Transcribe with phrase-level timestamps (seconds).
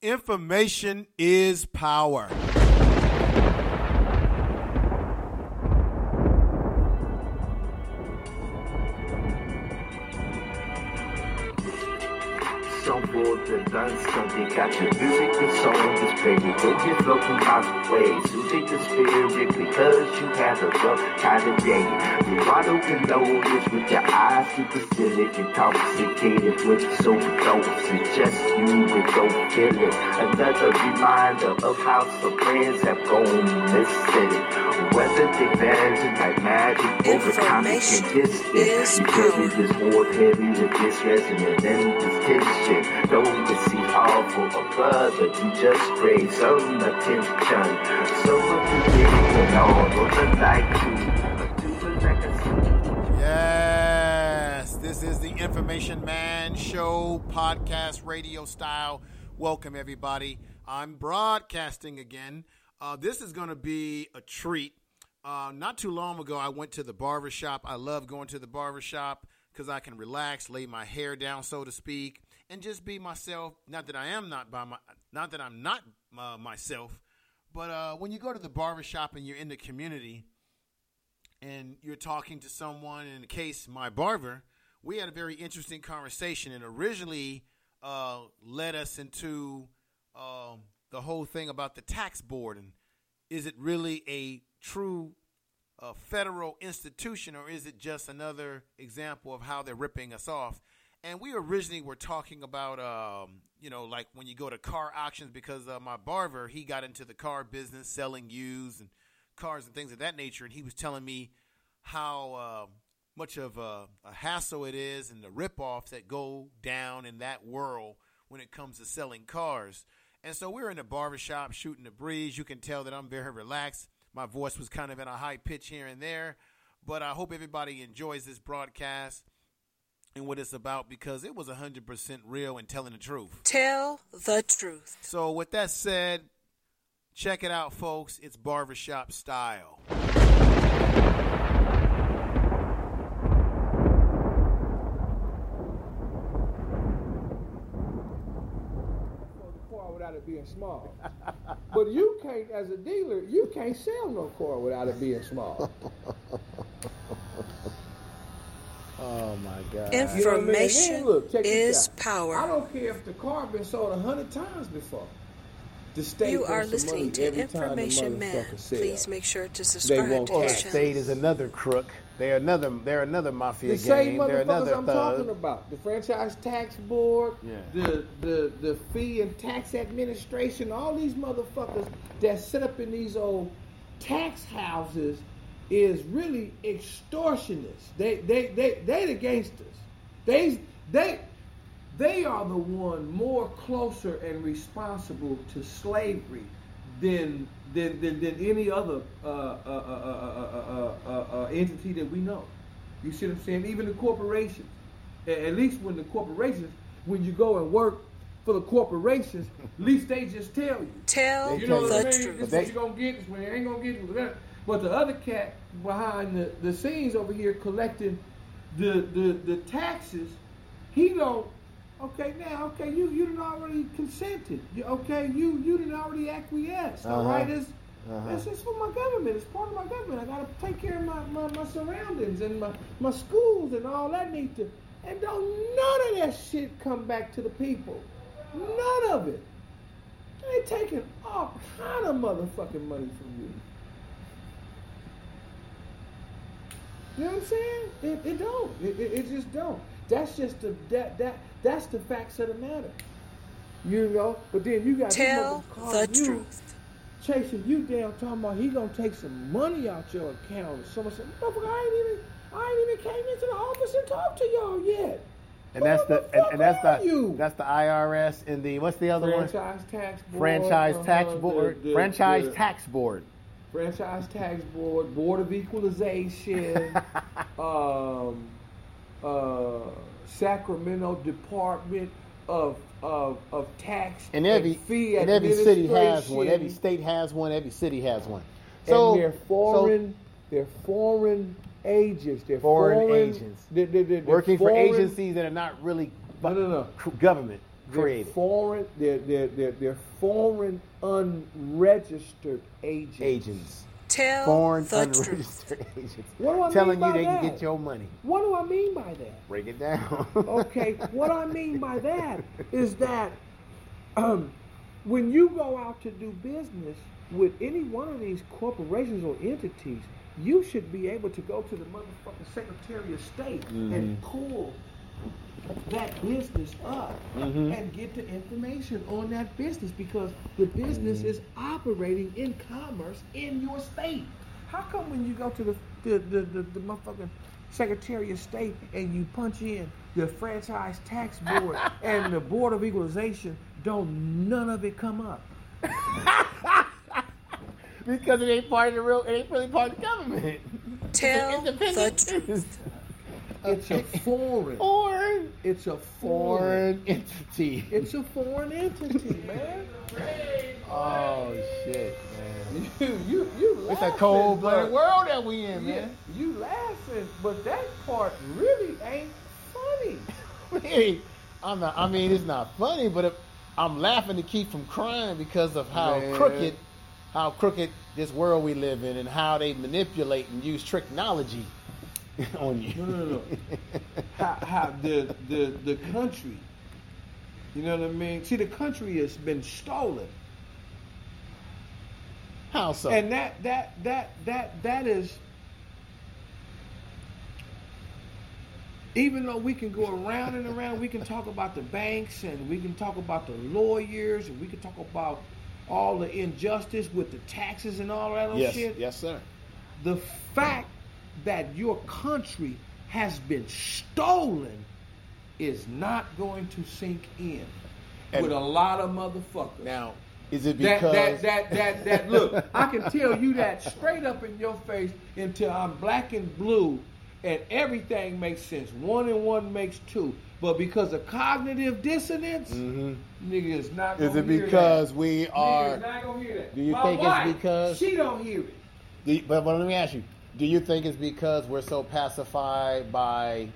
[0.00, 2.28] Information is power.
[13.48, 14.50] The done something.
[14.50, 16.52] Your music and song is baby.
[16.60, 18.20] Go get flow from miles away.
[18.28, 21.84] So take the spirit because you have a rough kind of day.
[22.28, 25.24] You wide open nose with your eyes super silly.
[25.24, 26.84] Intoxicated with.
[27.90, 29.94] It's just you with no feeling.
[29.94, 34.67] Another reminder of how some friends have gone missing.
[34.92, 38.98] Whether they vanish like magic over time and distance.
[38.98, 43.08] You carry this more heavy with this resonance and this tension.
[43.10, 47.64] Don't you see awful or brother, you just crave some attention.
[48.24, 50.68] So much you getting on on the night
[53.20, 59.02] Yes, this is the Information Man Show podcast, radio style.
[59.36, 60.38] Welcome, everybody.
[60.66, 62.44] I'm broadcasting again.
[62.80, 64.72] Uh, this is going to be a treat.
[65.24, 67.62] Uh, not too long ago, I went to the barber shop.
[67.64, 71.42] I love going to the barber shop because I can relax, lay my hair down,
[71.42, 73.54] so to speak and just be myself.
[73.66, 74.76] Not that I am not by my,
[75.12, 75.82] not that I'm not
[76.16, 76.98] uh, myself,
[77.52, 80.24] but uh, when you go to the barbershop and you're in the community
[81.42, 84.44] and you're talking to someone, in the case my barber,
[84.82, 87.44] we had a very interesting conversation and originally
[87.82, 89.68] uh, led us into
[90.16, 92.72] um, the whole thing about the tax board and
[93.30, 95.12] is it really a true
[95.80, 100.60] uh, federal institution or is it just another example of how they're ripping us off?
[101.04, 104.92] and we originally were talking about um, you know like when you go to car
[104.96, 108.88] auctions because uh, my barber he got into the car business selling used and
[109.36, 111.30] cars and things of that nature and he was telling me
[111.82, 112.66] how uh,
[113.16, 117.46] much of a, a, hassle it is and the rip-offs that go down in that
[117.46, 117.94] world
[118.28, 119.86] when it comes to selling cars.
[120.22, 122.36] And so we are in the barbershop shooting the breeze.
[122.36, 125.36] You can tell that i'm very relaxed my voice was kind of in a high
[125.36, 126.36] pitch here and there
[126.84, 129.22] but i hope everybody enjoys this broadcast
[130.16, 133.30] and what it's about because it was 100% real and telling the truth.
[133.44, 134.96] Tell the truth.
[135.02, 136.22] So, with that said,
[137.14, 138.18] check it out, folks.
[138.20, 139.78] It's barbershop style.
[149.94, 150.94] without it being small.
[151.74, 155.70] but you can't, as a dealer, you can't sell no car without it being small.
[159.00, 159.94] Oh my God!
[159.94, 161.06] Information you know I mean?
[161.06, 162.36] look, is power.
[162.36, 165.06] I don't care if the car been sold a hundred times before.
[165.94, 168.44] The state you are listening to Information Man.
[168.68, 170.70] Please make sure to subscribe to this channel.
[170.72, 171.92] State is another crook.
[172.18, 172.70] They're another.
[172.70, 174.18] They're another mafia the same.
[174.18, 175.16] They're another I'm thug.
[175.16, 175.70] talking about.
[175.70, 177.36] The franchise tax board.
[177.42, 177.56] Yeah.
[177.72, 180.72] The the the fee and tax administration.
[180.72, 181.88] All these motherfuckers
[182.20, 183.50] that sit up in these old
[184.00, 185.20] tax houses
[185.70, 187.88] is really extortionists.
[187.96, 189.66] They they they they the gangsters.
[190.26, 191.20] They they
[191.98, 196.44] they are the one more closer and responsible to slavery
[197.00, 202.44] than than than, than any other uh, uh, uh, entity that we know.
[203.02, 203.66] You see what I'm saying?
[203.66, 204.66] Even the corporations.
[205.26, 206.72] At least when the corporations,
[207.04, 207.98] when you go and work
[208.46, 210.92] for the corporations, at least they just tell you.
[211.06, 212.22] Tell you know the what I mean?
[212.22, 212.38] truth.
[212.38, 213.18] This is what you're gonna get.
[213.20, 214.36] This you ain't gonna get.
[214.66, 218.18] But the other cat behind the, the scenes over here collecting
[218.76, 220.28] the, the, the taxes,
[220.94, 221.46] he don't,
[222.02, 224.60] okay, now, okay, you, you didn't already consented.
[224.74, 227.14] You, okay, you, you didn't already acquiesce, uh-huh.
[227.14, 227.48] all right?
[227.48, 227.68] It's,
[228.10, 228.34] uh-huh.
[228.34, 229.36] It's, it's for my government.
[229.36, 230.22] It's part of my government.
[230.22, 232.70] I got to take care of my, my, my surroundings and my,
[233.00, 234.70] my schools and all that need to.
[235.06, 238.00] And don't none of that shit come back to the people.
[238.54, 239.42] None of it.
[240.42, 243.52] They taking all kind of motherfucking money from you.
[247.18, 247.90] You know what I'm saying?
[248.02, 248.70] It, it don't.
[248.82, 249.80] It, it, it, just don't.
[250.08, 252.90] That's just the that that that's the facts of the matter.
[253.84, 256.62] You know, but then you got to tell the you, truth.
[257.24, 260.84] Chasing you down, talking about he gonna take some money out your account.
[260.94, 262.24] Someone said, "Motherfucker, I ain't even,
[262.54, 265.24] I ain't even came into the office and talked to y'all yet."
[265.74, 267.34] And that's the, the and, and, that's the you?
[267.36, 270.00] that's the IRS and the what's the other franchise one?
[270.00, 271.82] Tax board, franchise uh, tax board.
[271.82, 273.24] The, the, franchise the, tax board
[273.72, 276.96] franchise tax board, board of equalization,
[277.58, 278.42] um,
[279.22, 279.80] uh,
[280.28, 282.10] Sacramento Department
[282.48, 286.48] of of, of tax and every and fee and every city has one.
[286.48, 287.52] Every state has one.
[287.52, 288.42] Every city has one.
[288.86, 290.14] So and they're foreign.
[290.14, 291.54] So, they're foreign
[291.84, 292.44] agents.
[292.46, 293.62] They're foreign, foreign agents.
[293.70, 296.10] They're, they're, they're working foreign, for agencies that are not really
[296.42, 297.10] no, no, no.
[297.18, 297.60] government.
[297.92, 298.86] they're foreign.
[298.98, 303.20] They're, they're, they're, they're foreign unregistered agents.
[303.20, 303.84] Agents.
[304.08, 305.98] Tell foreign the unregistered truth.
[305.98, 306.28] agents.
[306.38, 307.40] What do I Telling mean by you they that?
[307.40, 308.06] can get your money.
[308.22, 309.48] What do I mean by that?
[309.48, 310.26] Break it down.
[310.36, 313.32] okay, what I mean by that is that
[314.16, 314.50] um,
[315.04, 316.96] when you go out to do business
[317.30, 320.02] with any one of these corporations or entities,
[320.42, 323.92] you should be able to go to the motherfucking Secretary of State mm-hmm.
[323.92, 324.72] and pull
[325.90, 327.72] that business up mm-hmm.
[327.72, 331.28] and get the information on that business because the business mm-hmm.
[331.28, 334.24] is operating in commerce in your state.
[334.68, 337.28] How come when you go to the the, the, the, the motherfucking
[337.70, 342.84] Secretary of State and you punch in the franchise tax board and the Board of
[342.84, 345.42] Equalization, don't none of it come up?
[348.06, 350.60] because it ain't part of the real, it ain't really part of the government.
[351.12, 352.78] Tell the truth.
[353.64, 354.76] It's a foreign.
[354.76, 355.52] Foreign.
[355.64, 357.84] It's a foreign, foreign entity.
[357.90, 359.86] It's a foreign entity, man.
[360.90, 362.90] Oh shit, man.
[363.00, 363.74] You you you.
[363.74, 366.16] Laughing, it's a cold blooded world that we in, yeah, man.
[366.34, 369.30] You laughing, but that part really ain't
[370.70, 371.20] funny.
[371.62, 371.96] I'm not.
[371.96, 373.32] I mean, it's not funny, but if,
[373.76, 376.34] I'm laughing to keep from crying because of how man.
[376.34, 376.74] crooked,
[377.32, 381.66] how crooked this world we live in, and how they manipulate and use technology
[382.58, 382.94] on you.
[382.96, 383.42] No, no, no.
[384.36, 386.56] how, how the the the country.
[387.74, 388.44] You know what I mean?
[388.44, 390.28] See, the country has been stolen.
[392.70, 393.10] How so?
[393.10, 395.36] And that that that that that is.
[399.14, 402.68] Even though we can go around and around, we can talk about the banks and
[402.68, 405.42] we can talk about the lawyers and we can talk about
[405.88, 408.96] all the injustice with the taxes and all that yes, shit.
[408.96, 409.40] Yes, sir.
[410.04, 410.16] The
[410.54, 410.88] fact
[411.44, 412.76] that your country
[413.08, 414.84] has been stolen
[415.58, 417.64] is not going to sink in
[418.32, 419.82] and with a lot of motherfuckers.
[419.82, 420.12] Now,
[420.50, 422.64] is it because that that that that, that look?
[422.74, 426.98] I can tell you that straight up in your face until I'm black and blue,
[427.44, 428.92] and everything makes sense.
[428.92, 430.34] One and one makes two.
[430.60, 433.14] But because of cognitive dissonance, mm-hmm.
[433.52, 434.20] nigga is not.
[434.20, 435.98] Is it because we are?
[435.98, 436.74] not gonna hear that.
[436.74, 438.74] Do you My think wife, it's because she don't hear it?
[439.24, 440.24] You, but, but let me ask you:
[440.58, 443.68] do you think it's because we're so pacified by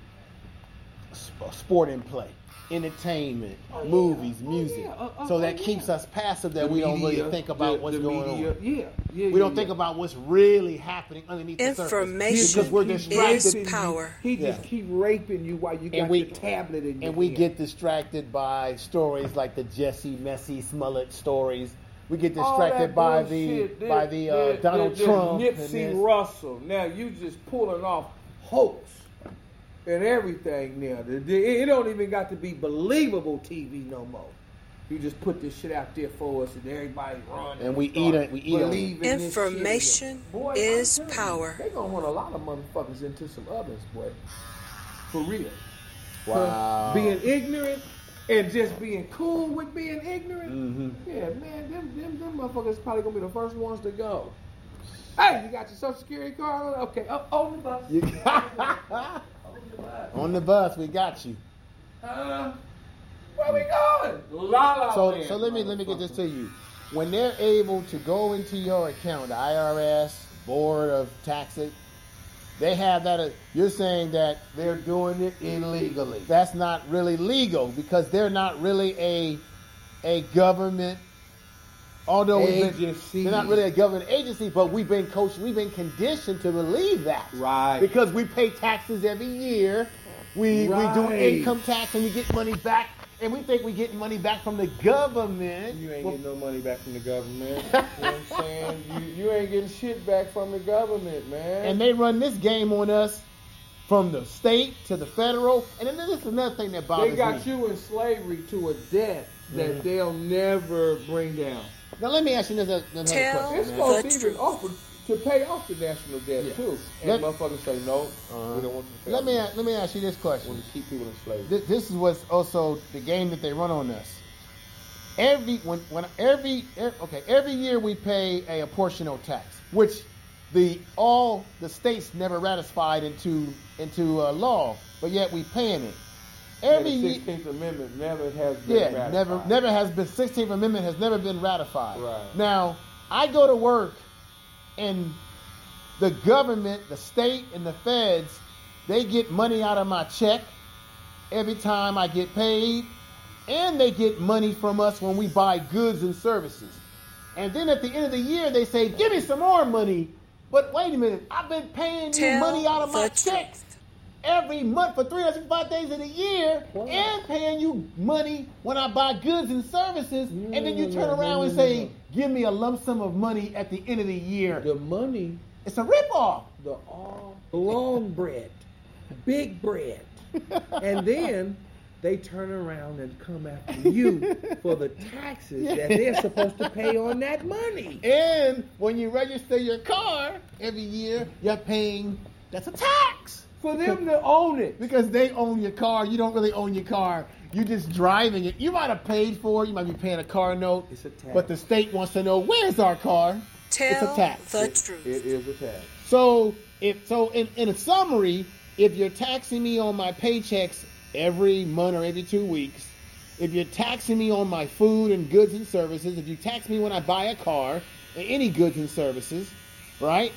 [1.53, 2.29] sport and play,
[2.73, 4.81] entertainment, oh, movies, oh, music?
[4.81, 4.91] Yeah.
[4.95, 5.95] Uh, uh, so that oh, keeps yeah.
[5.95, 8.51] us passive that the we media, don't really think about the, what's the going media,
[8.51, 8.57] on.
[8.61, 9.29] Yeah, yeah.
[9.29, 12.55] We don't think about what's really happening underneath Information the surface.
[12.55, 13.55] because we're distracted.
[13.55, 14.13] is power.
[14.21, 17.57] He just keep raping you while you got we, the tablet in And we get
[17.57, 21.77] distracted by stories like the Jesse Messi Smollett stories
[22.13, 25.41] we get distracted by the by the uh, Donald Trump.
[25.41, 26.61] Nipsey Russell.
[26.63, 28.11] Now you just pulling off
[28.43, 28.87] hoax
[29.87, 30.79] and everything.
[30.79, 34.29] Now it don't even got to be believable TV no more.
[34.91, 37.57] You just put this shit out there for us, and everybody run.
[37.57, 38.31] And, and we eat it.
[38.31, 39.07] We eat it.
[39.07, 41.55] Information boy, is power.
[41.57, 44.11] They gonna want a lot of motherfuckers into some others, boy.
[45.11, 45.49] For real.
[46.27, 46.93] Wow.
[46.93, 47.83] Being ignorant
[48.29, 51.11] and just being cool with being ignorant, mm-hmm.
[51.11, 54.33] yeah, man, them, them, them motherfuckers probably gonna be the first ones to go.
[55.19, 56.79] Hey, you got your social security card?
[56.79, 57.91] Okay, oh, on the bus.
[57.91, 60.11] You got on the bus.
[60.15, 61.37] On the bus, we got you.
[62.03, 62.53] Uh,
[63.37, 64.23] where we going?
[64.31, 64.95] La la.
[64.95, 66.51] So, so let me let me get this to you.
[66.93, 70.15] When they're able to go into your account, the IRS,
[70.47, 71.73] Board of Taxes,
[72.63, 73.19] they have that.
[73.19, 76.21] Uh, you're saying that they're doing it illegally.
[76.29, 79.39] That's not really legal because they're not really a
[80.05, 81.01] a government.
[82.07, 83.25] Although agency.
[83.25, 86.53] Been, they're not really a government agency, but we've been coached, we've been conditioned to
[86.53, 87.27] believe that.
[87.35, 87.81] Right.
[87.81, 89.89] Because we pay taxes every year.
[90.37, 90.97] We right.
[90.97, 92.91] we do income tax and we get money back
[93.23, 95.77] and we think we getting money back from the government.
[95.77, 97.65] You ain't well, getting no money back from the government.
[97.73, 98.85] you know what I'm saying?
[98.91, 101.67] You, you ain't getting shit back from the government, man.
[101.67, 103.23] And they run this game on us
[103.87, 105.65] from the state to the federal.
[105.79, 107.11] And then this is another thing that bothers me.
[107.11, 107.53] They got me.
[107.53, 109.81] you in slavery to a debt that mm-hmm.
[109.83, 111.63] they'll never bring down.
[112.01, 113.59] Now let me ask you another, another Tell question.
[113.61, 114.69] It's supposed to even offer
[115.07, 116.53] to pay off the national debt yeah.
[116.55, 116.79] too.
[117.03, 118.55] And let, motherfuckers say no, uh-huh.
[118.55, 119.11] we don't want to.
[119.11, 121.51] let me let me ask you this question: Want to keep people enslaved?
[121.51, 124.21] This, this is what's also the game that they run on us.
[125.19, 130.03] Every when when every okay every year we pay a, a portional tax, which
[130.53, 135.95] the all the states never ratified into into uh, law, but yet we paying it.
[136.63, 139.13] Every yeah, Sixteenth Amendment never has been yeah, ratified.
[139.13, 140.07] never never has been.
[140.07, 142.01] Sixteenth Amendment has never been ratified.
[142.01, 142.37] Right.
[142.37, 142.77] Now
[143.11, 143.95] I go to work
[144.79, 145.13] and
[146.01, 148.39] the government, the state, and the feds,
[148.89, 150.41] they get money out of my check
[151.31, 152.85] every time I get paid.
[153.49, 156.73] and they get money from us when we buy goods and services.
[157.37, 160.11] And then at the end of the year, they say, "Give me some more money."
[160.53, 163.65] But wait a minute, I've been paying you money out of my checks
[164.23, 169.15] every month for 365 days in a year and paying you money when I buy
[169.15, 173.01] goods and services, and then you turn around and say, give me a lump sum
[173.01, 174.61] of money at the end of the year.
[174.61, 175.39] The money.
[175.65, 176.45] It's a ripoff.
[176.65, 178.51] The all long bread,
[179.27, 180.05] big bread.
[180.83, 181.57] and then
[182.01, 186.97] they turn around and come after you for the taxes that they're supposed to pay
[186.97, 188.01] on that money.
[188.03, 192.19] And when you register your car every year, you're paying
[192.51, 196.05] that's a tax for them to own it because they own your car.
[196.05, 197.27] You don't really own your car.
[197.53, 198.59] You're just driving it.
[198.59, 199.69] You might have paid for it.
[199.69, 200.89] You might be paying a car note.
[200.91, 201.35] It's a tax.
[201.35, 203.41] But the state wants to know where's our car.
[203.71, 204.53] Tell it's a tax.
[204.53, 205.07] the it, truth.
[205.07, 205.85] It is a tax.
[206.07, 208.47] So if so, in, in a summary,
[208.79, 212.89] if you're taxing me on my paychecks every month or every two weeks,
[213.39, 216.79] if you're taxing me on my food and goods and services, if you tax me
[216.79, 217.83] when I buy a car
[218.17, 219.51] and any goods and services,
[220.01, 220.33] right?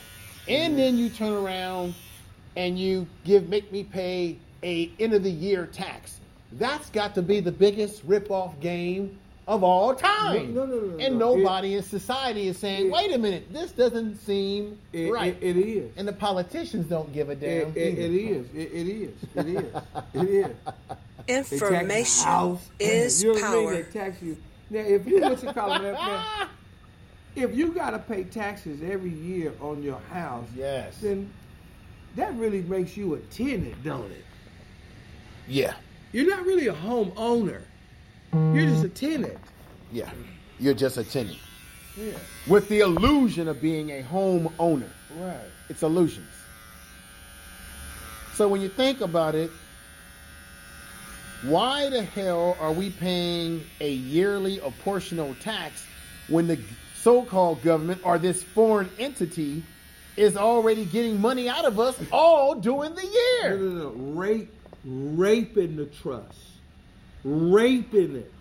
[0.48, 0.77] And mm-hmm.
[0.77, 1.95] then you turn around
[2.55, 6.19] and you give make me pay a end of the year tax.
[6.57, 10.53] That's got to be the biggest rip off game of all time.
[10.53, 11.35] No, no, no, no and no.
[11.35, 15.38] nobody it, in society is saying, it, "Wait a minute, this doesn't seem it, right."
[15.41, 17.69] it is, and the politicians don't give a damn.
[17.75, 18.47] it is.
[18.53, 19.12] it is.
[19.35, 19.65] It is.
[20.13, 20.55] It is.
[21.27, 23.57] Information is you know power.
[23.57, 23.74] I mean?
[23.74, 24.38] They tax you.
[24.69, 26.47] Now, if you what you call it, now,
[27.35, 31.31] if you got to pay taxes every year on your house, yes, then
[32.15, 34.25] that really makes you a tenant, don't it?
[35.47, 35.74] Yeah.
[36.15, 37.62] You're not really a homeowner.
[38.31, 39.38] You're just a tenant.
[39.91, 40.10] Yeah.
[40.62, 41.38] You're just a tenant.
[41.98, 42.13] Yeah.
[42.48, 44.88] With the illusion of being a homeowner.
[45.17, 45.36] Right.
[45.67, 46.29] It's illusions.
[48.34, 49.51] So when you think about it,
[51.43, 55.86] why the hell are we paying a yearly apportional tax
[56.29, 56.57] when the
[56.95, 59.63] so-called government or this foreign entity
[60.15, 63.57] is already getting money out of us all during the year.
[63.57, 64.13] No, no, no.
[64.13, 64.50] Rape,
[64.85, 66.37] raping the trust,
[67.23, 68.31] raping it.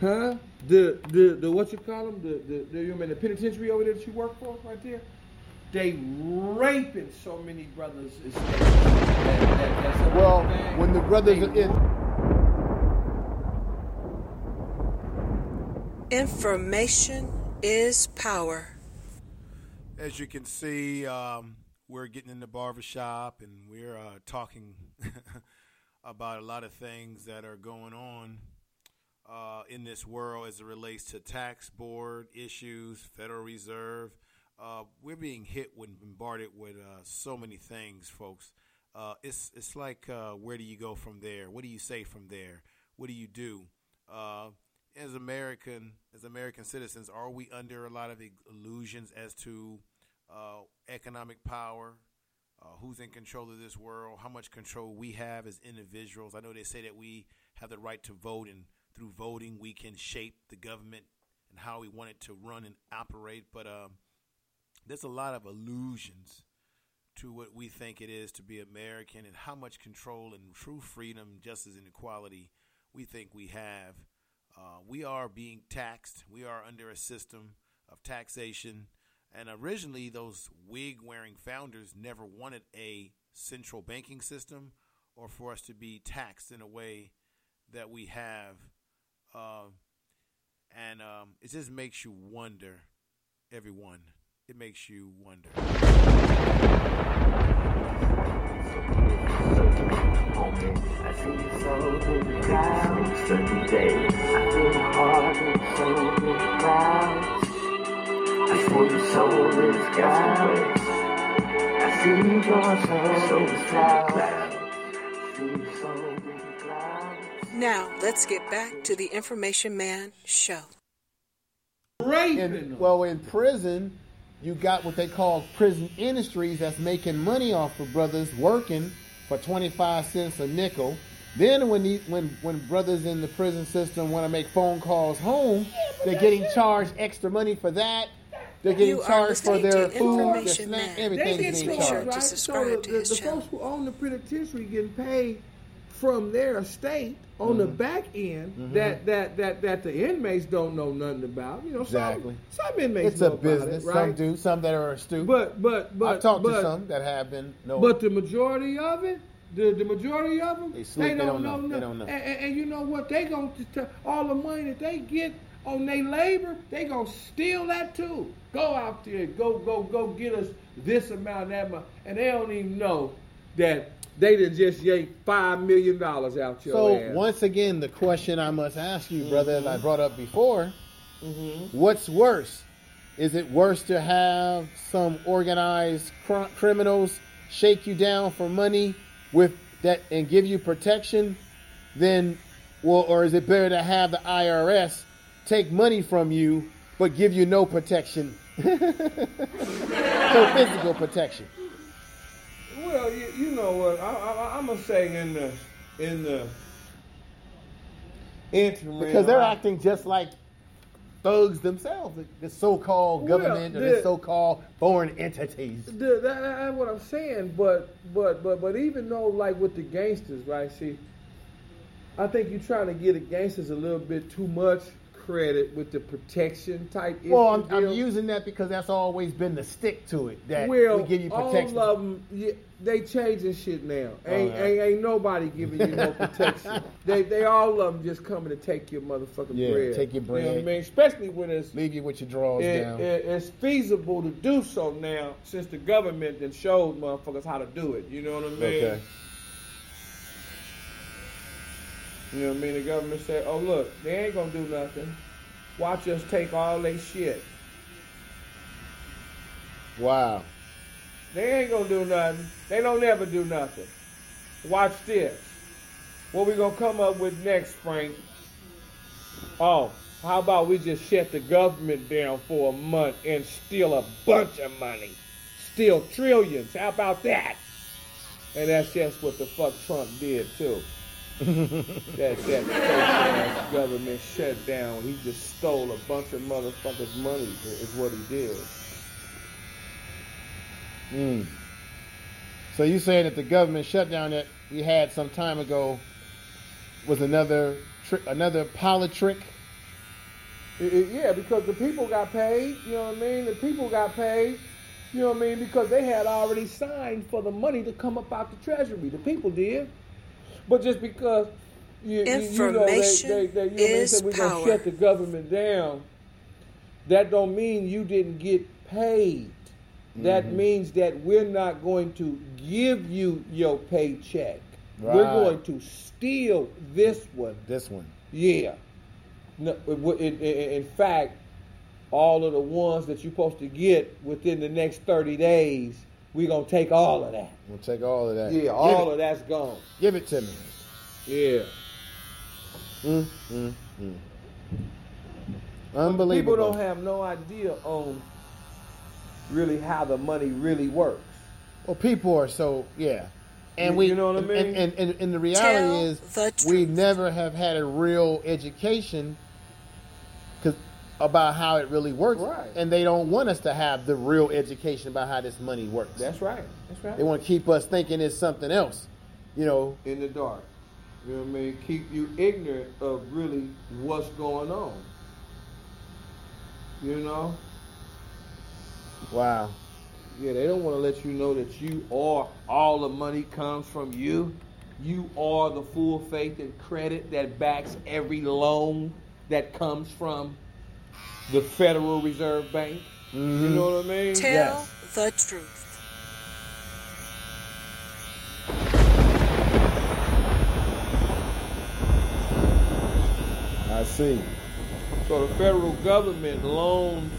[0.00, 0.36] Huh?
[0.66, 2.22] The the the what you call them?
[2.22, 5.00] The the, the you mean the penitentiary over there that you work for right there?
[5.72, 8.12] They raping so many brothers.
[8.22, 10.42] That, that, well,
[10.76, 11.70] when the brothers are in.
[16.10, 17.32] Information
[17.62, 18.72] is power
[20.02, 21.54] as you can see, um,
[21.92, 24.74] we're getting in the barbershop and we're uh, talking
[26.04, 28.38] about a lot of things that are going on
[29.30, 34.16] uh, in this world as it relates to tax board issues, Federal Reserve.
[34.58, 38.52] Uh, we're being hit and bombarded with uh, so many things, folks.
[38.94, 41.50] Uh, it's it's like uh, where do you go from there?
[41.50, 42.62] What do you say from there?
[42.96, 43.66] What do you do?
[44.94, 48.20] as American as American citizens, are we under a lot of
[48.50, 49.80] illusions as to
[50.34, 51.94] uh, economic power,
[52.60, 56.34] uh, who's in control of this world, how much control we have as individuals.
[56.34, 59.72] I know they say that we have the right to vote, and through voting, we
[59.72, 61.04] can shape the government
[61.50, 63.44] and how we want it to run and operate.
[63.52, 63.92] But um,
[64.86, 66.44] there's a lot of illusions
[67.16, 70.80] to what we think it is to be American and how much control and true
[70.80, 72.50] freedom, justice, and equality
[72.94, 73.96] we think we have.
[74.56, 76.24] Uh, we are being taxed.
[76.30, 77.54] We are under a system
[77.90, 78.86] of taxation
[79.34, 84.72] and originally, those wig wearing founders never wanted a central banking system
[85.16, 87.12] or for us to be taxed in a way
[87.72, 88.56] that we have.
[89.34, 89.70] Uh,
[90.76, 92.82] and um, it just makes you wonder,
[93.50, 94.00] everyone.
[94.48, 95.48] It makes you wonder.
[95.54, 95.70] I
[101.12, 101.36] feel
[106.62, 107.51] heart.
[108.52, 108.68] I see
[109.14, 110.80] soul is clouds.
[111.80, 112.10] I see
[112.50, 114.12] your soul is clouds.
[117.54, 120.60] Now, let's get back to the Information Man show.
[122.04, 123.98] In, well, in prison,
[124.42, 128.92] you got what they call prison industries that's making money off of brothers working
[129.28, 130.98] for 25 cents a nickel.
[131.38, 135.18] Then when the, when when brothers in the prison system want to make phone calls
[135.18, 135.64] home,
[136.04, 138.08] they're getting charged extra money for that.
[138.62, 142.06] They're getting you charged for their food, their snack, everything is being charged.
[142.06, 142.22] Right?
[142.22, 145.42] So the, the, the folks who own the penitentiary getting paid
[145.88, 147.58] from their estate on mm-hmm.
[147.58, 148.72] the back end mm-hmm.
[148.74, 151.64] that, that that that the inmates don't know nothing about.
[151.64, 152.36] You know, exactly.
[152.50, 153.84] Some, some inmates it's know a business.
[153.84, 153.94] It, right?
[153.94, 154.36] Some do.
[154.36, 155.26] Some that are astute.
[155.26, 157.54] But but but I've talked but, to some that have been.
[157.66, 157.80] No.
[157.80, 159.20] But the majority of it,
[159.54, 161.68] The, the majority of them, they, sleep, they, don't, they don't know.
[161.68, 161.74] know.
[161.74, 162.06] They don't know.
[162.06, 163.08] And, and, and you know what?
[163.08, 167.66] They gonna tell all the money that they get on their labor, they gonna steal
[167.66, 168.32] that too.
[168.52, 172.50] Go out there, go go go get us this amount, that amount, and they don't
[172.50, 173.12] even know
[173.56, 177.14] that they done just yanked five million dollars out your so ass.
[177.14, 179.68] once again, the question I must ask you, brother, mm-hmm.
[179.68, 180.72] as I brought up before,
[181.22, 181.76] mm-hmm.
[181.76, 182.62] what's worse?
[183.18, 187.18] Is it worse to have some organized cr- criminals
[187.50, 188.94] shake you down for money
[189.32, 191.36] with that and give you protection
[191.96, 192.38] than
[192.82, 195.02] well, or is it better to have the IRS
[195.46, 198.38] take money from you but give you no protection?
[198.58, 198.74] no
[200.54, 201.46] physical protection.
[202.78, 203.98] Well, you, you know what?
[204.00, 205.52] I, am gonna say in the
[205.98, 206.46] in the
[208.52, 210.28] interim because they're I, acting just like
[211.22, 215.86] thugs themselves, the so-called government well, the, or the so-called foreign entities.
[215.86, 217.54] The, that, that's what I'm saying.
[217.56, 220.70] But but but but even though like with the gangsters, right?
[220.70, 220.98] See,
[222.18, 224.82] I think you're trying to get the gangsters a little bit too much
[225.26, 227.20] credit with the protection type.
[227.24, 230.48] Well, I'm, I'm, using that because that's always been the stick to it.
[230.48, 231.78] That well, we give you protection.
[231.78, 234.10] all of them, yeah, they changing shit now.
[234.26, 236.82] Ain't, ain't, ain't nobody giving you no protection.
[237.04, 239.94] they they all of them just coming to take your motherfucking yeah, bread.
[239.94, 240.44] take your bread.
[240.44, 240.80] You know what I mean?
[240.80, 243.00] Especially when it's leave you with your drawers it, down.
[243.00, 247.66] It, it's feasible to do so now since the government then showed motherfuckers how to
[247.66, 248.08] do it.
[248.08, 248.84] You know what I mean?
[248.84, 249.00] Okay.
[252.32, 252.74] You know what I mean?
[252.74, 255.14] The government said, oh, look, they ain't going to do nothing.
[255.78, 257.42] Watch us take all they shit.
[259.98, 260.42] Wow.
[261.34, 262.46] They ain't going to do nothing.
[262.70, 263.86] They don't ever do nothing.
[264.66, 265.38] Watch this.
[266.32, 268.14] What we going to come up with next, Frank?
[269.60, 274.04] Oh, how about we just shut the government down for a month and steal a
[274.24, 275.10] bunch of money?
[275.74, 276.74] Steal trillions.
[276.74, 277.56] How about that?
[278.56, 280.82] And that's just what the fuck Trump did, too
[281.40, 285.02] that that ass government shut down.
[285.02, 287.54] He just stole a bunch of motherfuckers' money.
[287.64, 288.56] Is what he did.
[291.12, 291.46] Mm.
[292.76, 295.98] So you saying that the government shutdown that we had some time ago
[297.06, 299.42] was another trick, another politrick?
[300.80, 302.78] It, it, yeah, because the people got paid.
[302.86, 303.44] You know what I mean?
[303.44, 304.58] The people got paid.
[305.12, 305.58] You know what I mean?
[305.58, 309.10] Because they had already signed for the money to come up out the treasury.
[309.10, 309.90] The people did.
[310.68, 311.48] But just because
[312.04, 314.90] you, Information you know, they, they, they, you know, is they we're gonna shut the
[314.90, 316.02] government down,
[317.08, 319.50] that don't mean you didn't get paid.
[320.12, 320.24] Mm-hmm.
[320.24, 324.60] That means that we're not going to give you your paycheck.
[324.98, 325.16] Right.
[325.16, 327.56] We're going to steal this one.
[327.66, 328.06] This one.
[328.30, 328.74] Yeah.
[329.58, 331.36] No, in, in fact,
[332.10, 335.96] all of the ones that you're supposed to get within the next 30 days
[336.34, 337.50] we're gonna take all of that.
[337.68, 338.52] We'll take all of that.
[338.52, 339.12] Yeah, Give all it.
[339.12, 339.78] of that's gone.
[340.00, 340.54] Give it to me.
[341.26, 341.62] Yeah.
[343.02, 344.14] Mm, mm, mm.
[345.94, 346.54] Unbelievable.
[346.54, 348.20] People don't have no idea on
[349.50, 351.20] really how the money really works.
[351.86, 353.26] Well, people are so yeah,
[353.76, 354.56] and you, we you know what I mean.
[354.56, 358.40] And, and, and, and the reality Tell is, the we never have had a real
[358.44, 359.36] education
[361.22, 362.40] about how it really works.
[362.40, 362.70] Right.
[362.76, 366.18] And they don't want us to have the real education about how this money works.
[366.18, 366.62] That's right.
[366.88, 367.16] That's right.
[367.16, 369.06] They want to keep us thinking it's something else,
[369.56, 369.96] you know.
[370.04, 370.62] In the dark.
[371.26, 371.78] You know what I mean?
[371.86, 373.68] Keep you ignorant of really
[374.00, 375.00] what's going on.
[377.02, 377.54] You know?
[379.30, 379.70] Wow.
[380.40, 383.86] Yeah, they don't want to let you know that you are all the money comes
[383.86, 384.54] from you.
[385.00, 389.12] You are the full faith and credit that backs every loan
[389.48, 390.56] that comes from
[391.50, 393.00] the Federal Reserve Bank.
[393.34, 393.64] Mm-hmm.
[393.64, 394.34] You know what I mean?
[394.34, 395.14] Tell yes.
[395.14, 395.78] the truth.
[403.90, 404.40] I see.
[405.28, 407.32] So the federal government loans,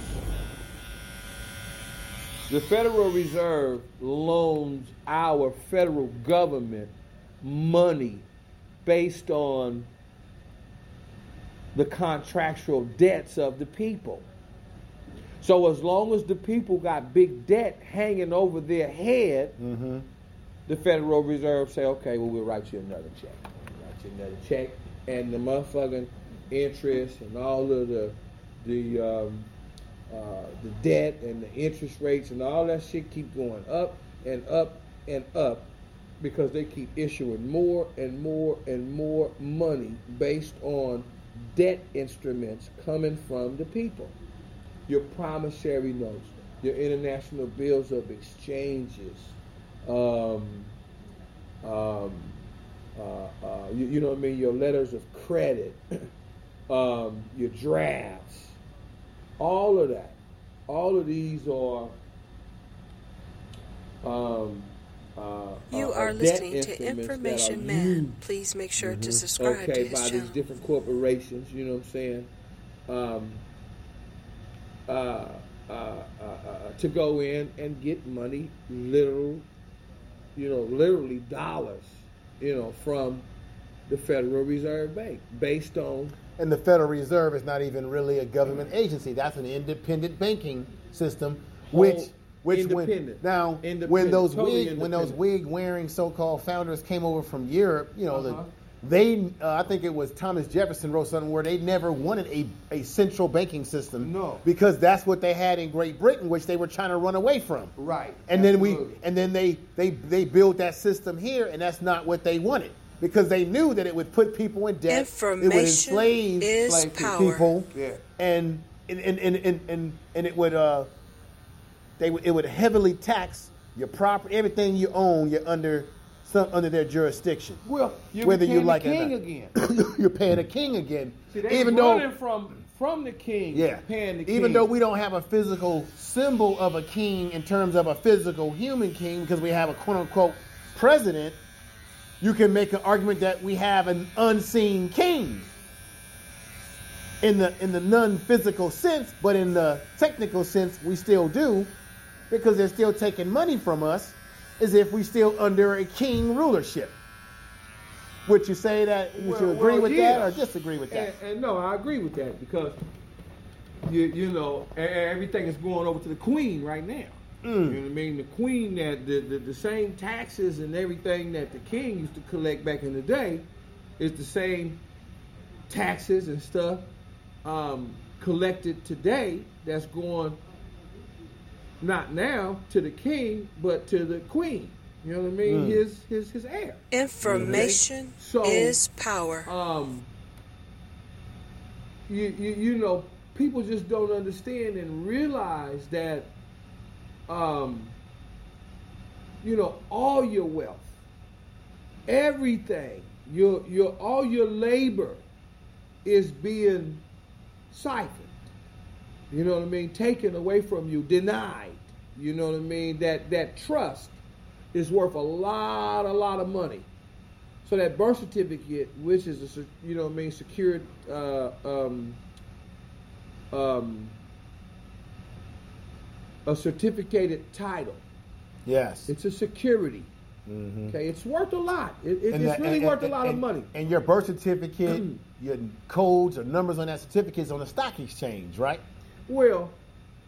[2.49, 6.89] the Federal Reserve loans our federal government
[7.41, 8.19] money
[8.85, 9.85] based on
[11.75, 14.21] the contractual debts of the people.
[15.41, 19.99] So as long as the people got big debt hanging over their head, mm-hmm.
[20.67, 23.36] the Federal Reserve say, okay, well we'll write you another check.
[23.43, 24.69] write you another check,
[25.07, 26.07] and the motherfucking
[26.51, 28.12] interest and all of the
[28.65, 29.43] the um,
[30.13, 34.47] uh, the debt and the interest rates and all that shit keep going up and
[34.47, 35.63] up and up
[36.21, 41.03] because they keep issuing more and more and more money based on
[41.55, 44.09] debt instruments coming from the people.
[44.87, 46.27] Your promissory notes,
[46.61, 49.17] your international bills of exchanges,
[49.87, 50.65] um,
[51.63, 52.11] um,
[52.99, 53.01] uh,
[53.45, 55.73] uh, you, you, know what I mean, your letters of credit,
[56.69, 58.47] um, your drafts,
[59.39, 60.11] all of that.
[60.67, 61.87] All of these are.
[65.17, 68.15] Uh, you uh, are listening to Information Man.
[68.21, 69.02] Please make sure mm-hmm.
[69.02, 70.21] to subscribe okay, to his by channel.
[70.21, 72.28] these different corporations, you know what I'm saying?
[72.89, 73.32] Um,
[74.89, 75.26] uh,
[75.69, 75.73] uh,
[76.21, 79.39] uh, to go in and get money, literal,
[80.36, 81.84] you know, literally dollars,
[82.41, 83.21] you know, from
[83.89, 86.12] the Federal Reserve Bank based on.
[86.39, 89.13] And the Federal Reserve is not even really a government agency.
[89.13, 92.10] That's an independent banking system, which
[92.43, 93.53] which when now
[93.88, 97.93] when those totally wig when those wig wearing so called founders came over from Europe,
[97.97, 98.43] you know uh-huh.
[98.43, 98.45] the
[98.89, 102.45] they, uh, I think it was Thomas Jefferson wrote something where they never wanted a,
[102.69, 104.12] a central banking system.
[104.12, 104.41] No.
[104.43, 107.39] Because that's what they had in Great Britain, which they were trying to run away
[107.39, 107.69] from.
[107.77, 108.13] Right.
[108.27, 108.75] And Absolutely.
[108.75, 112.25] then we, and then they, they, they built that system here, and that's not what
[112.25, 114.99] they wanted because they knew that it would put people in debt.
[114.99, 117.65] Information it would enslave is people.
[117.75, 117.91] Yeah.
[118.19, 120.84] And, and, and, and, and, and it would, uh,
[121.99, 125.86] they would, it would heavily tax your property, everything you own, you're under
[126.25, 127.58] some under their jurisdiction.
[127.67, 129.95] Well, you whether you like king it again.
[129.99, 131.13] you're paying a king again.
[131.34, 133.79] See, even though from from the king, yeah.
[133.89, 134.53] even king.
[134.53, 138.51] though we don't have a physical symbol of a king in terms of a physical
[138.51, 140.34] human king, because we have a quote unquote
[140.75, 141.34] president,
[142.19, 145.41] you can make an argument that we have an unseen king
[147.21, 151.65] in the in the non-physical sense, but in the technical sense, we still do,
[152.33, 154.11] because they're still taking money from us
[154.59, 156.89] as if we're still under a king rulership.
[158.27, 159.13] Would you say that?
[159.21, 160.17] Would well, you agree well, with yeah.
[160.17, 161.13] that or disagree with that?
[161.21, 162.73] And, and, no, I agree with that because
[163.91, 167.05] you you know everything is going over to the queen right now.
[167.43, 167.45] Mm.
[167.45, 168.17] You know what I mean?
[168.17, 172.21] The queen that the, the, the same taxes and everything that the king used to
[172.29, 173.41] collect back in the day
[173.99, 174.79] is the same
[175.69, 176.79] taxes and stuff
[177.45, 180.35] um, collected today that's going
[181.83, 184.69] not now to the king, but to the queen.
[185.05, 185.65] You know what I mean?
[185.65, 185.67] Mm.
[185.67, 186.75] His his his heir.
[186.91, 189.45] Information so, is power.
[189.49, 190.03] Um,
[192.09, 193.03] you, you you know
[193.35, 196.23] people just don't understand and realize that
[197.27, 197.85] um,
[199.43, 200.77] you know all your wealth,
[202.07, 203.01] everything,
[203.33, 205.15] your your all your labor
[206.05, 206.97] is being
[207.71, 208.22] siphoned.
[209.33, 209.89] You know what I mean?
[209.89, 211.71] Taken away from you, denied.
[212.19, 212.99] You know what I mean?
[212.99, 214.09] That that trust
[214.75, 216.83] is worth a lot, a lot of money.
[217.67, 222.13] So that birth certificate, which is a you know what I mean, secured uh, um,
[223.51, 224.07] um,
[226.45, 227.95] a certificated title.
[228.67, 230.03] Yes, it's a security.
[230.47, 230.89] Mm-hmm.
[230.89, 231.95] Okay, it's worth a lot.
[232.03, 233.63] It, it, it's that, really and, worth and, a lot and, of money.
[233.73, 235.03] And your birth certificate,
[235.41, 238.79] your codes or numbers on that certificate is on the stock exchange, right?
[239.27, 239.69] Well,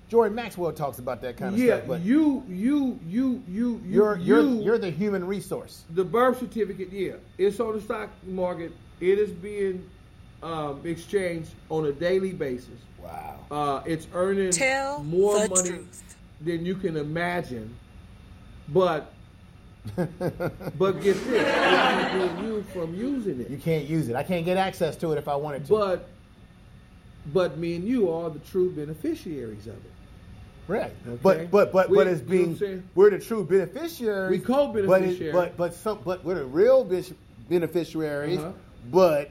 [0.10, 1.88] Jordan Maxwell talks about that kind of yeah, stuff.
[1.88, 5.84] But you, you, you, you, you're you're you, you're the human resource.
[5.94, 8.72] The birth certificate, yeah, it's on the stock market.
[9.00, 9.90] It is being
[10.44, 12.80] um, exchanged on a daily basis.
[13.02, 13.40] Wow.
[13.50, 16.16] Uh, it's earning Tell more money truth.
[16.42, 17.76] than you can imagine,
[18.70, 19.12] but.
[19.96, 23.52] but get this, you from using it.
[23.52, 24.16] You can't use it.
[24.16, 25.70] I can't get access to it if I wanted to.
[25.70, 26.10] But
[27.34, 29.92] but me and you are the true beneficiaries of it.
[30.68, 30.92] Right.
[31.08, 31.20] Okay?
[31.22, 34.32] But but but we, but it's being you know we're the true beneficiaries.
[34.32, 35.34] We co-beneficiaries.
[35.34, 36.84] But but some but we're the real
[37.50, 38.40] beneficiaries.
[38.40, 38.52] Uh-huh.
[38.92, 39.30] But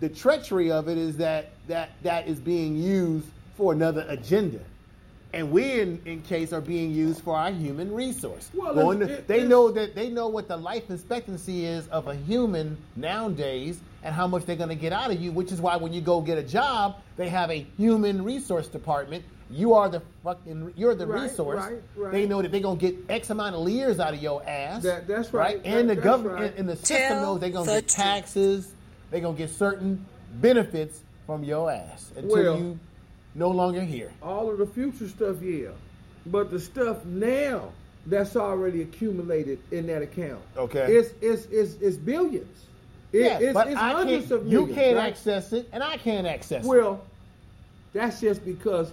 [0.00, 4.60] the treachery of it is that that that is being used for another agenda.
[5.34, 8.50] And we, in, in case, are being used for our human resource.
[8.52, 12.14] Well, to, it, they know that they know what the life expectancy is of a
[12.14, 15.32] human nowadays, and how much they're going to get out of you.
[15.32, 19.24] Which is why when you go get a job, they have a human resource department.
[19.50, 21.62] You are the fucking you're the right, resource.
[21.62, 22.12] Right, right.
[22.12, 24.82] They know that they're going to get X amount of years out of your ass.
[24.82, 25.56] That, that's right.
[25.56, 25.66] right?
[25.66, 28.72] And that, the government and the system knows they're going to get taxes.
[29.10, 32.78] They're going to get certain benefits from your ass until well, you
[33.34, 34.12] no longer here.
[34.22, 35.68] All of the future stuff, yeah.
[36.26, 37.72] But the stuff now
[38.06, 40.42] that's already accumulated in that account.
[40.56, 40.94] Okay.
[40.94, 42.66] It's it's it's, it's billions.
[43.12, 44.68] It, yeah, it's, but it's I hundreds can't, of millions.
[44.68, 45.10] You can't right?
[45.10, 46.82] access it, and I can't access well, it.
[46.82, 47.04] Well,
[47.92, 48.90] that's just because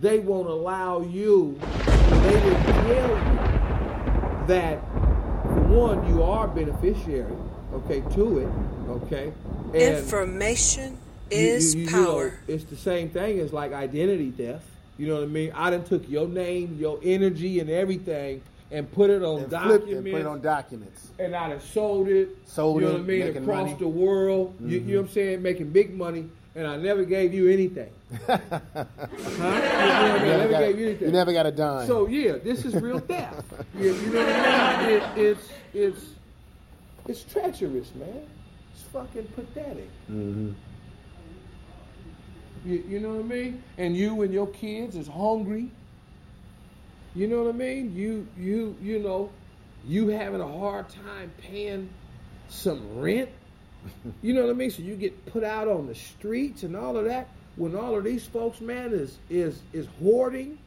[0.00, 1.58] they won't allow you.
[1.60, 4.80] They will tell you that
[5.44, 7.36] for one, you are beneficiary,
[7.72, 8.48] okay, to it,
[8.88, 9.32] okay.
[9.66, 10.98] And Information
[11.30, 12.28] is you, you, you power.
[12.28, 14.64] Know, it's the same thing as like identity theft.
[14.98, 15.52] You know what I mean?
[15.54, 19.92] I done took your name, your energy, and everything, and put it on and documents.
[19.92, 21.08] And put it on documents.
[21.18, 22.36] And I have sold it.
[22.46, 23.36] Sold you know it, what I mean?
[23.36, 23.76] Across money.
[23.78, 24.54] the world.
[24.54, 24.70] Mm-hmm.
[24.70, 25.42] You, you, know what I'm saying?
[25.42, 26.28] Making big money.
[26.54, 27.90] And I never gave you anything.
[28.26, 28.38] huh?
[28.58, 31.08] You, you, never, you anything.
[31.08, 31.86] You never got a dime.
[31.86, 33.52] So yeah, this is real theft.
[33.78, 34.96] you, you know what I mean?
[34.96, 36.04] It, it's it's
[37.06, 38.26] it's treacherous, man.
[38.74, 39.88] It's fucking pathetic.
[40.10, 40.50] Mm-hmm.
[42.64, 43.62] You, you know what I mean?
[43.78, 45.70] And you and your kids is hungry.
[47.14, 47.94] You know what I mean?
[47.94, 49.30] You you you know,
[49.86, 51.88] you having a hard time paying
[52.48, 53.30] some rent.
[54.22, 54.70] You know what I mean?
[54.70, 57.28] So you get put out on the streets and all of that.
[57.56, 60.58] When all of these folks, man, is is is hoarding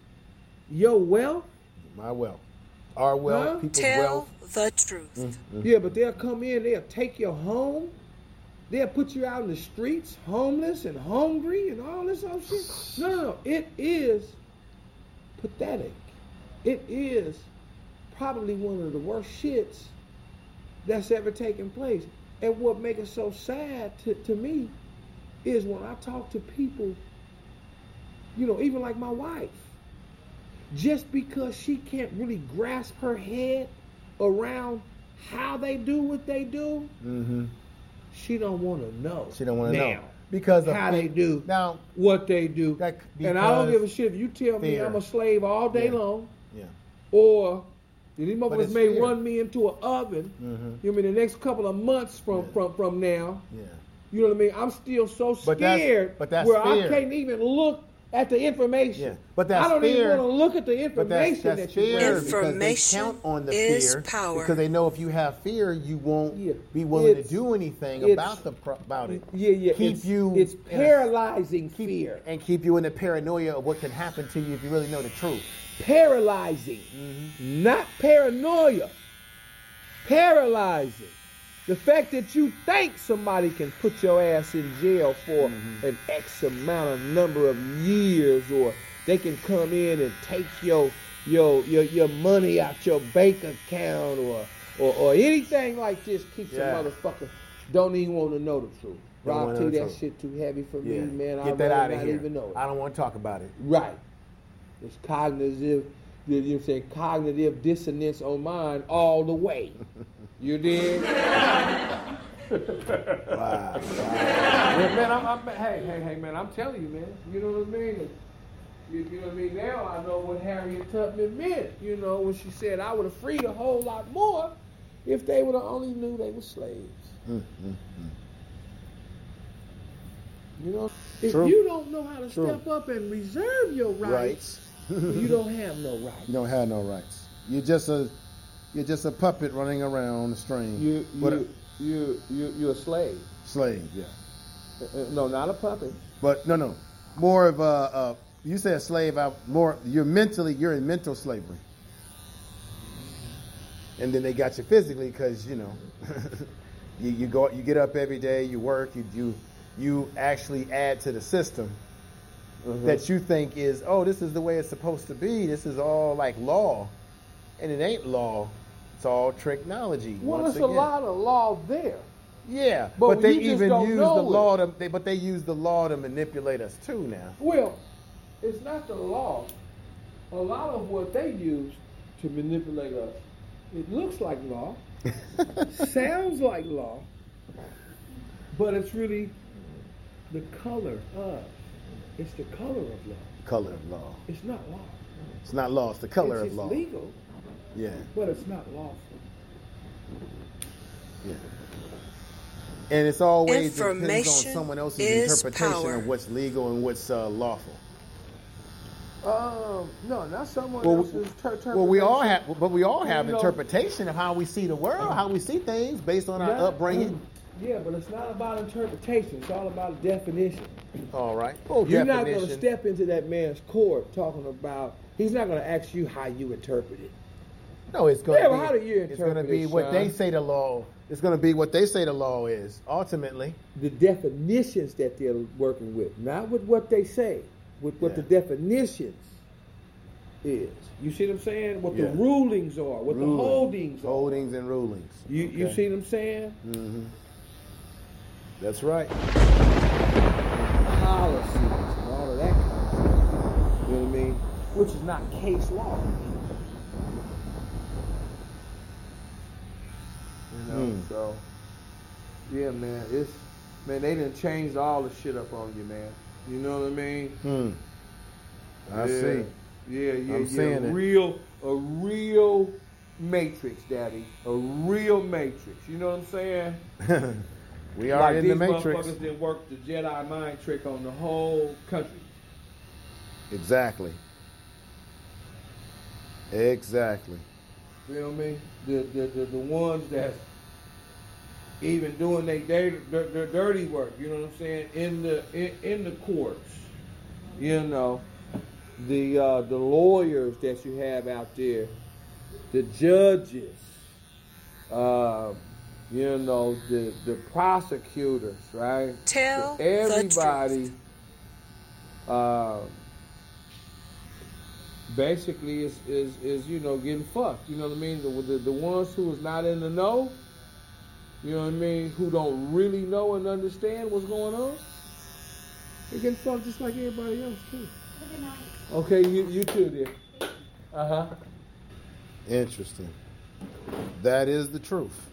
[0.71, 1.45] your wealth.
[1.95, 2.39] My wealth.
[2.97, 3.53] Our wealth, huh?
[3.59, 4.01] people's Tell
[4.41, 4.53] wealth.
[4.53, 5.15] the truth.
[5.15, 5.61] Mm-hmm.
[5.63, 7.89] Yeah, but they'll come in, they'll take your home,
[8.71, 12.97] they'll put you out in the streets, homeless and hungry and all this other shit.
[12.97, 13.37] No, no, no.
[13.45, 14.23] It is
[15.41, 15.91] pathetic.
[16.63, 17.37] It is
[18.17, 19.83] probably one of the worst shits
[20.85, 22.03] that's ever taken place.
[22.41, 24.69] And what makes it so sad to, to me
[25.45, 26.95] is when I talk to people,
[28.37, 29.49] you know, even like my wife,
[30.75, 33.69] just because she can't really grasp her head
[34.19, 34.81] around
[35.29, 37.45] how they do what they do, mm-hmm.
[38.13, 39.27] she don't want to know.
[39.35, 39.99] She don't want to know
[40.31, 42.77] because how they do now what they do.
[43.19, 44.77] And I don't give a shit if you tell me.
[44.77, 45.99] I'm a slave all day yeah.
[45.99, 46.27] long,
[47.13, 47.63] or
[48.17, 49.01] these motherfuckers may fear.
[49.01, 50.33] run me into an oven.
[50.41, 50.85] Mm-hmm.
[50.85, 52.51] You know, I mean, the next couple of months from yeah.
[52.51, 53.41] from from now.
[53.55, 53.63] Yeah.
[54.11, 54.51] You know what I mean?
[54.55, 56.85] I'm still so scared but that's, but that's where fear.
[56.85, 59.03] I can't even look at the information.
[59.03, 59.15] Yeah.
[59.35, 60.05] But that's I don't fear.
[60.13, 62.25] even want to look at the information that's, that's that you fear bring.
[62.25, 64.39] Information because they count on the is fear power.
[64.41, 66.53] because they know if you have fear, you won't Yeah.
[66.73, 69.23] be willing to do anything about the pro- about it.
[69.33, 69.73] Yeah, yeah.
[69.73, 72.21] Keep it's, you It's in a- paralyzing fear.
[72.27, 74.87] and keep you in the paranoia of what can happen to you if you really
[74.87, 75.41] know the truth.
[75.79, 77.63] Paralyzing, Mm-hmm.
[77.63, 78.89] not paranoia.
[80.07, 81.07] Paralyzing.
[81.67, 85.85] The fact that you think somebody can put your ass in jail for Mm-hmm.
[85.87, 88.73] an X amount of number of years, or
[89.05, 90.91] they can come in and take your
[91.25, 94.45] your your, your money out your bank account, or
[94.79, 96.77] or, or anything like this keeps Yeah.
[96.79, 97.29] a motherfucker
[97.71, 98.97] don't even want to know the truth.
[99.23, 101.01] Rob, T, that shit too heavy for Yeah.
[101.01, 101.37] me, man.
[101.37, 102.15] Get I'd that out of not here.
[102.15, 102.57] even know it.
[102.57, 103.49] I don't want to talk about it.
[103.61, 103.97] Right.
[104.83, 105.85] It's cognitive,
[106.27, 109.71] you know what I'm saying, cognitive dissonance on mine all the way.
[110.43, 111.01] You did?
[112.51, 112.59] Wow.
[113.29, 113.79] wow.
[113.79, 117.05] Yeah, man, I'm, I'm, hey, hey, hey, man, I'm telling you, man.
[117.31, 118.09] You know what I mean?
[118.91, 119.55] You, you know what I mean?
[119.55, 121.71] Now I know what Harriet Tubman meant.
[121.81, 124.51] You know when she said, "I would have freed a whole lot more
[125.07, 127.41] if they would have only knew they were slaves." Mm,
[130.63, 130.91] You know,
[131.23, 131.47] if True.
[131.47, 132.47] you don't know how to True.
[132.49, 136.27] step up and reserve your rights, you don't have no rights.
[136.27, 137.25] You don't have no rights.
[137.49, 138.09] You're just a
[138.73, 140.79] you're just a puppet running around the string.
[140.79, 143.19] You, But you, you, you, you're a slave.
[143.45, 144.05] slave, yeah.
[144.81, 145.93] Uh, uh, No, not a puppet.
[146.21, 146.75] But no, no,
[147.17, 147.63] more of a.
[147.63, 149.17] a you say a slave.
[149.17, 149.77] I more.
[149.85, 150.53] You're mentally.
[150.53, 151.57] You're in mental slavery.
[153.99, 155.71] And then they got you physically because you know,
[156.99, 157.49] you, you go.
[157.49, 158.43] You get up every day.
[158.43, 158.95] You work.
[158.95, 159.33] You you
[159.77, 161.69] you actually add to the system
[162.65, 162.85] Mm-hmm.
[162.85, 165.45] that you think is oh this is the way it's supposed to be.
[165.47, 166.87] This is all like law,
[167.59, 168.47] and it ain't law.
[169.03, 170.17] It's all technology.
[170.21, 171.99] Well, there's a lot of law there.
[172.47, 174.67] Yeah, But but, they even use the law to.
[174.77, 177.35] They, but they use the law to manipulate us too now.
[177.37, 177.77] Well,
[178.41, 179.47] it's not the law.
[180.31, 181.73] A lot of what they use
[182.21, 183.13] to manipulate us,
[183.75, 184.77] it looks like law,
[185.73, 187.01] sounds like law,
[188.57, 189.29] but it's really
[190.31, 191.43] the color of.
[192.17, 193.15] It's the color of law.
[193.45, 194.15] Color of law.
[194.29, 194.79] It's not law.
[195.41, 195.91] It's not law.
[195.91, 196.65] It's the color it's, of law.
[196.67, 197.11] It's legal,
[197.75, 198.95] Yeah, but it's not lawful.
[201.25, 201.33] yeah.
[202.91, 205.95] And it's always depends on someone else's interpretation power.
[205.95, 207.73] of what's legal and what's uh, lawful.
[209.25, 213.25] Um, no, not someone Well, else's ter- Well, we all have, but we all have
[213.25, 216.41] You know- interpretation of how we see the world, how we see things based on
[216.41, 217.19] our Yeah, upbringing.
[217.61, 219.37] Yeah, but it's not about interpretation.
[219.41, 220.65] It's all about definition.
[221.13, 221.55] All right.
[221.67, 224.95] Full You're not going to step into that man's court talking about.
[225.17, 227.11] He's not going to ask you how you interpret it.
[227.93, 228.59] No, it's going Yeah, to be.
[228.59, 229.93] how do you it's going to be what Sean?
[229.93, 230.83] they say the law.
[231.09, 232.79] It's going to be what they say the law is.
[232.87, 237.41] Ultimately, The definitions that they're working with, not with what they say,
[237.81, 238.15] with what Yeah.
[238.17, 239.15] the definitions
[240.43, 240.69] is.
[241.03, 241.81] You see what I'm saying?
[241.83, 242.05] What Yeah.
[242.05, 244.07] the rulings are, what the holdings are.
[244.07, 245.11] holdings and rulings.
[245.29, 246.49] You you see what I'm saying?
[246.63, 247.03] hmm
[248.61, 249.09] That's right.
[251.03, 253.89] Policies and all of that kind of stuff.
[253.89, 254.33] You know what I mean?
[254.75, 255.99] Which is not case law.
[261.09, 261.35] So
[262.51, 263.05] yeah, man.
[263.11, 263.31] It's
[263.85, 266.09] man, they didn't change all the shit up on you, man.
[266.49, 267.29] You know what I mean?
[267.41, 267.71] Hmm.
[268.91, 269.21] I yeah.
[269.21, 269.45] see.
[269.89, 270.91] Yeah, yeah, I'm yeah.
[270.91, 272.71] real, a real
[273.19, 274.25] matrix, daddy.
[274.45, 275.87] A real matrix.
[275.89, 276.75] You know what I'm saying?
[277.97, 278.83] we are like in these the matrix.
[279.07, 282.19] motherfuckers didn't work the Jedi mind trick on the whole country.
[283.51, 284.13] Exactly.
[286.51, 287.39] Exactly.
[288.07, 288.57] Feel me?
[288.85, 290.33] The the the, the ones that
[291.81, 294.13] even doing their dirty, their dirty work.
[294.19, 294.89] You know what I'm saying?
[294.93, 296.79] In the in, in the courts.
[297.59, 298.21] You know,
[299.07, 301.87] the uh, the lawyers that you have out there,
[302.71, 303.75] the judges.
[304.91, 305.53] Uh,
[306.11, 309.15] you know the the prosecutors, right?
[309.25, 310.91] Tell everybody.
[312.27, 312.79] Uh,
[315.15, 317.69] basically is, is, is you know getting fucked.
[317.69, 318.21] You know what I mean?
[318.21, 320.31] The, the the ones who is not in the know,
[321.43, 324.75] you know what I mean, who don't really know and understand what's going on,
[326.11, 327.87] they getting fucked just like everybody else too.
[328.93, 330.49] Okay, you you too, dear.
[330.93, 331.25] Uh huh.
[332.49, 333.09] Interesting.
[334.21, 335.29] That is the truth.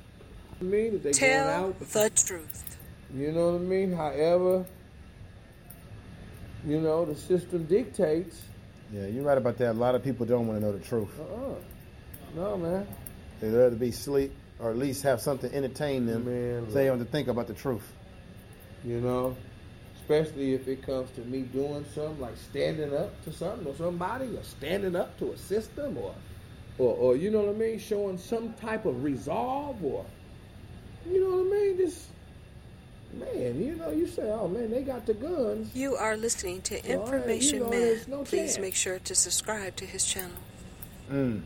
[0.61, 2.79] I mean, if they Tell out, the truth.
[3.15, 3.93] You know what I mean?
[3.93, 4.65] However,
[6.67, 8.43] you know the system dictates.
[8.93, 9.73] Yeah, you're right about that.
[9.73, 11.09] A lot of people don't want to know the truth.
[11.21, 11.55] Uh-uh.
[12.35, 12.87] No, man.
[13.41, 16.25] They'd rather be asleep or at least have something entertain them.
[16.25, 17.93] Man, so they don't have to think about the truth.
[18.85, 19.37] You know,
[20.01, 24.27] especially if it comes to me doing something like standing up to something or somebody
[24.37, 26.15] or standing up to a system or,
[26.79, 30.05] or, or you know what I mean, showing some type of resolve or,
[31.09, 32.07] you know what I mean, this.
[33.13, 35.75] Man, you know, you say, oh man, they got the guns.
[35.75, 38.01] You are listening to Information you know, Man.
[38.07, 38.59] No Please chance.
[38.61, 40.37] make sure to subscribe to his channel.
[41.11, 41.43] Mm.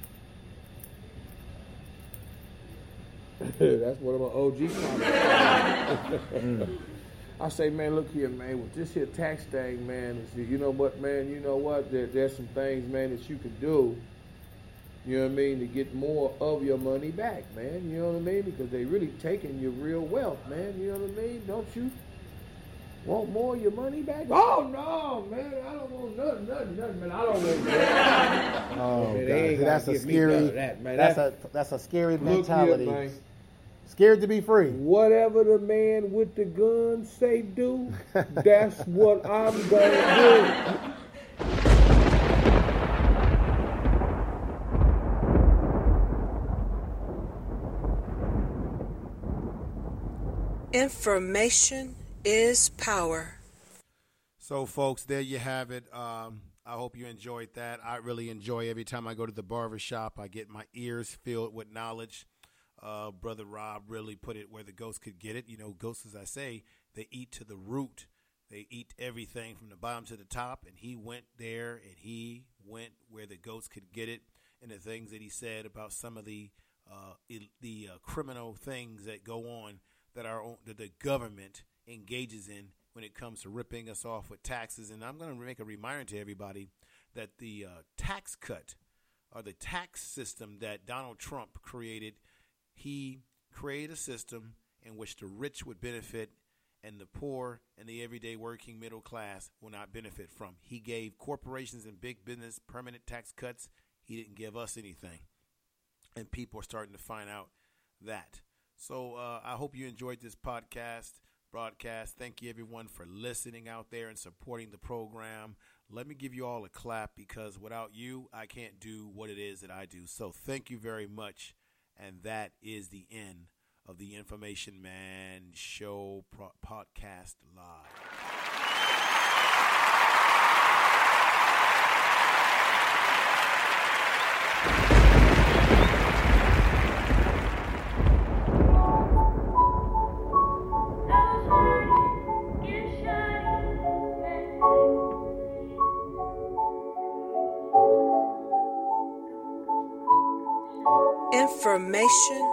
[3.58, 6.24] That's one of my OG comments.
[6.34, 6.78] mm.
[7.40, 11.00] I say, man, look here, man, with this here tax thing, man, you know what,
[11.00, 13.96] man, you know what, there, there's some things, man, that you can do
[15.06, 15.58] you know what I mean?
[15.60, 17.90] To get more of your money back, man.
[17.90, 18.42] You know what I mean?
[18.42, 20.80] Because they really taking your real wealth, man.
[20.80, 21.42] You know what I mean?
[21.46, 21.90] Don't you
[23.04, 24.26] want more of your money back?
[24.30, 25.52] Oh no, man!
[25.68, 27.12] I don't want nothing, nothing, nothing, man.
[27.12, 28.78] I don't want that.
[28.78, 30.46] oh, man, that's a scary.
[30.48, 30.96] That, man.
[30.96, 32.86] That's, that's, a that's a scary mentality.
[32.86, 33.12] Here,
[33.86, 34.70] Scared to be free.
[34.70, 40.94] Whatever the man with the gun say do, that's what I'm gonna do.
[50.72, 51.94] Information
[52.24, 53.38] is power.
[54.38, 55.84] So, folks, there you have it.
[55.94, 57.78] Um, I hope you enjoyed that.
[57.84, 60.18] I really enjoy every time I go to the barber shop.
[60.18, 62.26] I get my ears filled with knowledge.
[62.84, 65.48] Uh, Brother Rob really put it where the ghosts could get it.
[65.48, 68.06] You know, ghosts, as I say, they eat to the root.
[68.50, 70.64] They eat everything from the bottom to the top.
[70.66, 74.20] And he went there and he went where the ghosts could get it.
[74.60, 76.50] And the things that he said about some of the
[76.90, 77.14] uh,
[77.62, 79.80] the uh, criminal things that go on
[80.14, 84.30] that our own, that the government engages in when it comes to ripping us off
[84.30, 84.90] with taxes.
[84.90, 86.68] And I'm going to make a reminder to everybody
[87.14, 88.74] that the uh, tax cut
[89.32, 92.14] or the tax system that Donald Trump created,
[92.74, 96.30] he created a system in which the rich would benefit
[96.82, 100.56] and the poor and the everyday working middle class will not benefit from.
[100.60, 103.68] He gave corporations and big business permanent tax cuts.
[104.02, 105.20] He didn't give us anything.
[106.14, 107.48] And people are starting to find out
[108.02, 108.42] that.
[108.76, 111.12] So uh, I hope you enjoyed this podcast
[111.50, 112.16] broadcast.
[112.18, 115.56] Thank you everyone for listening out there and supporting the program.
[115.88, 119.38] Let me give you all a clap because without you, I can't do what it
[119.38, 120.06] is that I do.
[120.06, 121.54] So thank you very much.
[121.98, 123.46] And that is the end
[123.88, 128.33] of the Information Man Show pro- podcast live.
[152.14, 152.43] Information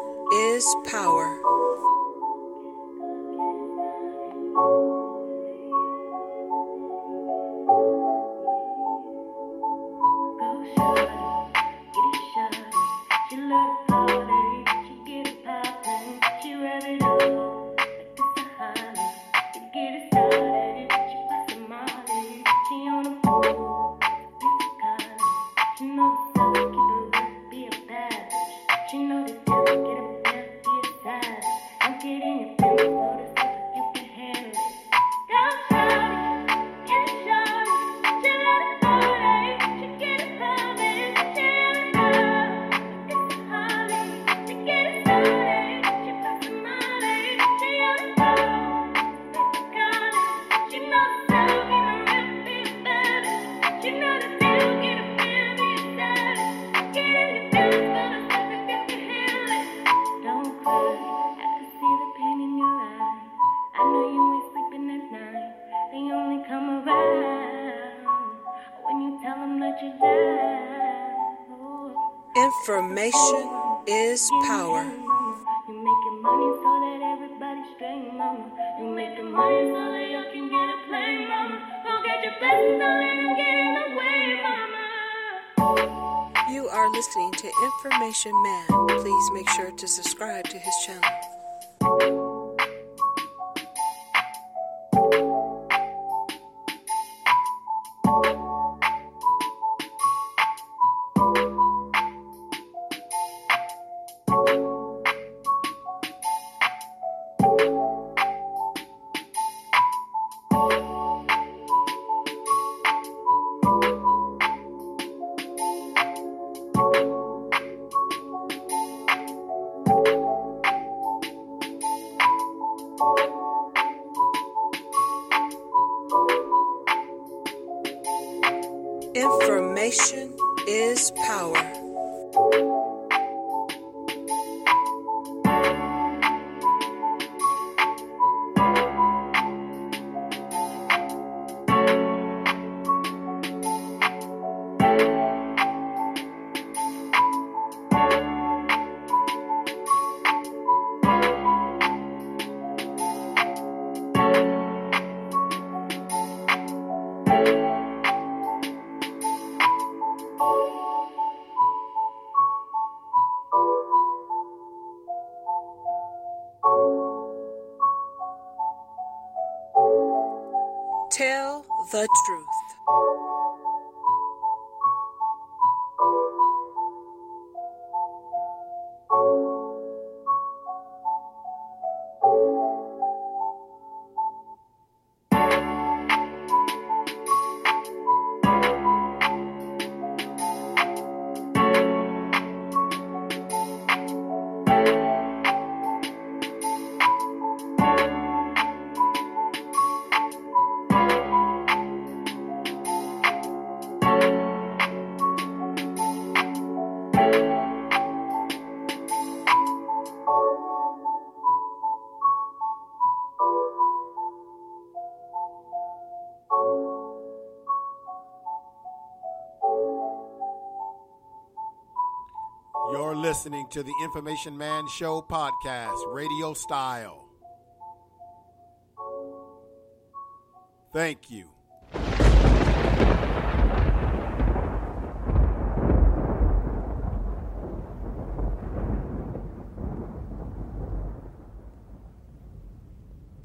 [89.81, 90.50] to subscribe.
[171.91, 172.70] the truth.
[223.41, 227.27] listening to the Information Man Show podcast, radio style.
[230.93, 231.49] Thank you.